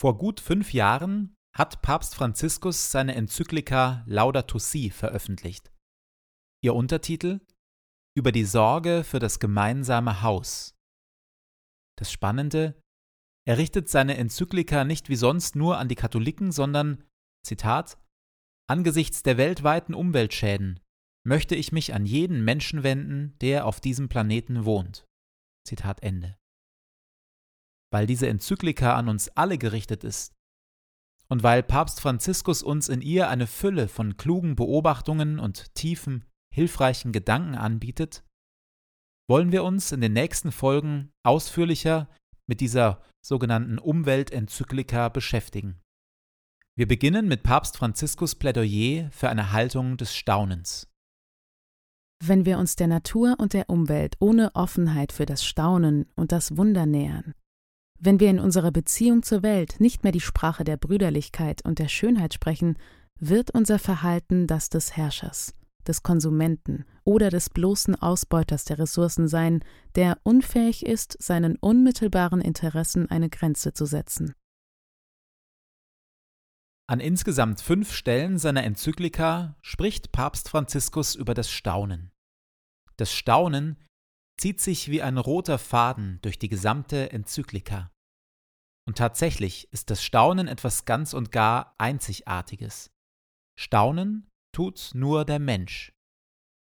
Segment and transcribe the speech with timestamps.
[0.00, 5.70] Vor gut fünf Jahren hat Papst Franziskus seine Enzyklika Laudato Si veröffentlicht.
[6.64, 7.40] Ihr Untertitel
[8.16, 10.74] Über die Sorge für das gemeinsame Haus.
[11.98, 12.80] Das Spannende,
[13.46, 17.04] er richtet seine Enzyklika nicht wie sonst nur an die Katholiken, sondern,
[17.46, 17.98] Zitat,
[18.70, 20.80] angesichts der weltweiten Umweltschäden
[21.26, 25.04] möchte ich mich an jeden Menschen wenden, der auf diesem Planeten wohnt.
[25.68, 26.39] Zitat Ende
[27.90, 30.32] weil diese Enzyklika an uns alle gerichtet ist
[31.30, 37.12] und weil Papst Franziskus uns in ihr eine Fülle von klugen Beobachtungen und tiefen, hilfreichen
[37.12, 38.24] Gedanken anbietet,
[39.28, 42.08] wollen wir uns in den nächsten Folgen ausführlicher
[42.48, 45.80] mit dieser sogenannten Umweltenzyklika beschäftigen.
[46.76, 50.88] Wir beginnen mit Papst Franziskus Plädoyer für eine Haltung des Staunens.
[52.22, 56.56] Wenn wir uns der Natur und der Umwelt ohne Offenheit für das Staunen und das
[56.56, 57.34] Wunder nähern,
[58.00, 61.88] wenn wir in unserer Beziehung zur Welt nicht mehr die Sprache der Brüderlichkeit und der
[61.88, 62.78] Schönheit sprechen,
[63.18, 65.54] wird unser Verhalten das des Herrschers,
[65.86, 69.62] des Konsumenten oder des bloßen Ausbeuters der Ressourcen sein,
[69.94, 74.34] der unfähig ist, seinen unmittelbaren Interessen eine Grenze zu setzen.
[76.86, 82.10] An insgesamt fünf Stellen seiner Enzyklika spricht Papst Franziskus über das Staunen.
[82.96, 83.76] Das Staunen
[84.40, 87.92] zieht sich wie ein roter Faden durch die gesamte Enzyklika.
[88.86, 92.90] Und tatsächlich ist das Staunen etwas ganz und gar Einzigartiges.
[93.58, 95.92] Staunen tut nur der Mensch.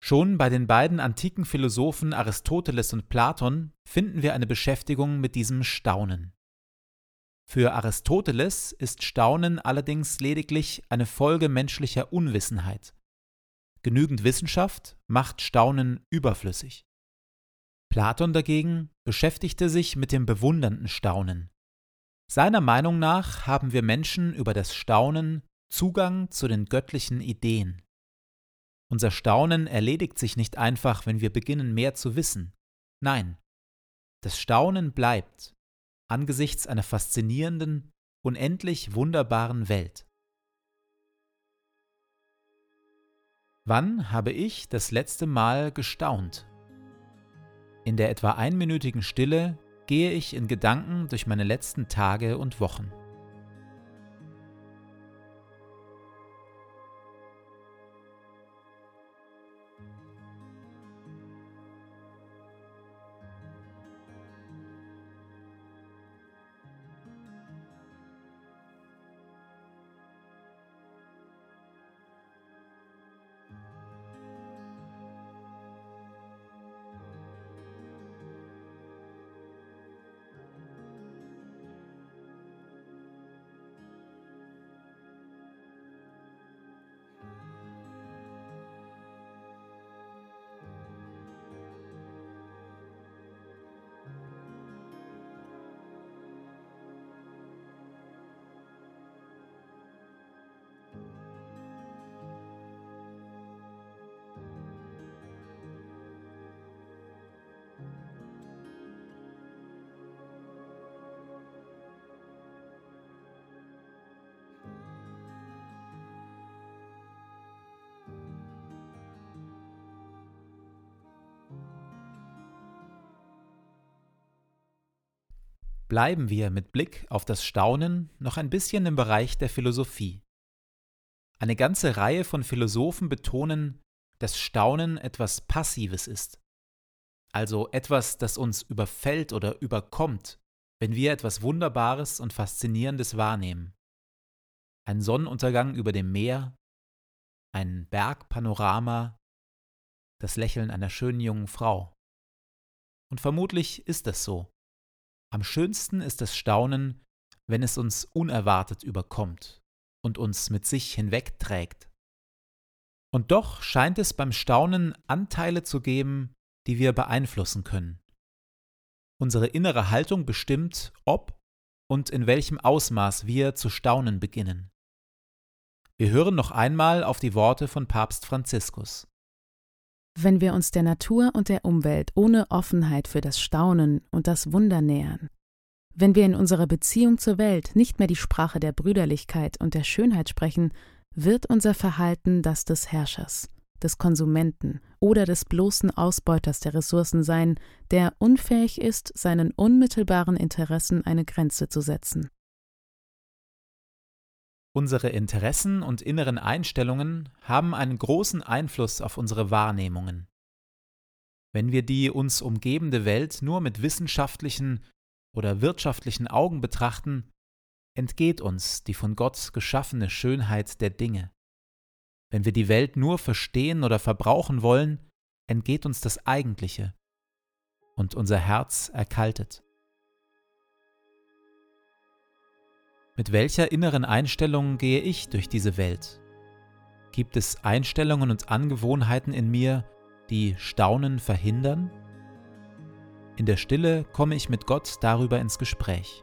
[0.00, 5.64] Schon bei den beiden antiken Philosophen Aristoteles und Platon finden wir eine Beschäftigung mit diesem
[5.64, 6.32] Staunen.
[7.50, 12.94] Für Aristoteles ist Staunen allerdings lediglich eine Folge menschlicher Unwissenheit.
[13.82, 16.84] Genügend Wissenschaft macht Staunen überflüssig.
[17.90, 21.50] Platon dagegen beschäftigte sich mit dem bewundernden Staunen.
[22.30, 25.42] Seiner Meinung nach haben wir Menschen über das Staunen
[25.72, 27.82] Zugang zu den göttlichen Ideen.
[28.90, 32.52] Unser Staunen erledigt sich nicht einfach, wenn wir beginnen mehr zu wissen.
[33.02, 33.38] Nein,
[34.22, 35.54] das Staunen bleibt
[36.10, 37.90] angesichts einer faszinierenden,
[38.24, 40.06] unendlich wunderbaren Welt.
[43.64, 46.46] Wann habe ich das letzte Mal gestaunt?
[47.84, 49.58] In der etwa einminütigen Stille
[49.88, 52.92] gehe ich in Gedanken durch meine letzten Tage und Wochen.
[125.88, 130.22] Bleiben wir mit Blick auf das Staunen noch ein bisschen im Bereich der Philosophie.
[131.40, 133.80] Eine ganze Reihe von Philosophen betonen,
[134.18, 136.38] dass Staunen etwas Passives ist,
[137.32, 140.38] also etwas, das uns überfällt oder überkommt,
[140.80, 143.74] wenn wir etwas Wunderbares und Faszinierendes wahrnehmen.
[144.86, 146.56] Ein Sonnenuntergang über dem Meer,
[147.54, 149.16] ein Bergpanorama,
[150.20, 151.94] das Lächeln einer schönen jungen Frau.
[153.10, 154.50] Und vermutlich ist es so.
[155.30, 157.04] Am schönsten ist das Staunen,
[157.46, 159.60] wenn es uns unerwartet überkommt
[160.04, 161.88] und uns mit sich hinwegträgt.
[163.12, 166.34] Und doch scheint es beim Staunen Anteile zu geben,
[166.66, 168.00] die wir beeinflussen können.
[169.20, 171.38] Unsere innere Haltung bestimmt, ob
[171.90, 174.70] und in welchem Ausmaß wir zu staunen beginnen.
[175.96, 179.08] Wir hören noch einmal auf die Worte von Papst Franziskus.
[180.20, 184.52] Wenn wir uns der Natur und der Umwelt ohne Offenheit für das Staunen und das
[184.52, 185.30] Wunder nähern,
[185.94, 189.84] wenn wir in unserer Beziehung zur Welt nicht mehr die Sprache der Brüderlichkeit und der
[189.84, 190.72] Schönheit sprechen,
[191.14, 193.48] wird unser Verhalten das des Herrschers,
[193.80, 197.54] des Konsumenten oder des bloßen Ausbeuters der Ressourcen sein,
[197.92, 202.28] der unfähig ist, seinen unmittelbaren Interessen eine Grenze zu setzen.
[204.78, 210.28] Unsere Interessen und inneren Einstellungen haben einen großen Einfluss auf unsere Wahrnehmungen.
[211.52, 214.84] Wenn wir die uns umgebende Welt nur mit wissenschaftlichen
[215.34, 217.28] oder wirtschaftlichen Augen betrachten,
[217.96, 221.32] entgeht uns die von Gott geschaffene Schönheit der Dinge.
[222.30, 225.04] Wenn wir die Welt nur verstehen oder verbrauchen wollen,
[225.48, 226.94] entgeht uns das Eigentliche
[227.96, 229.64] und unser Herz erkaltet.
[233.18, 236.20] Mit welcher inneren Einstellung gehe ich durch diese Welt?
[237.10, 239.84] Gibt es Einstellungen und Angewohnheiten in mir,
[240.30, 241.90] die Staunen verhindern?
[243.36, 246.22] In der Stille komme ich mit Gott darüber ins Gespräch.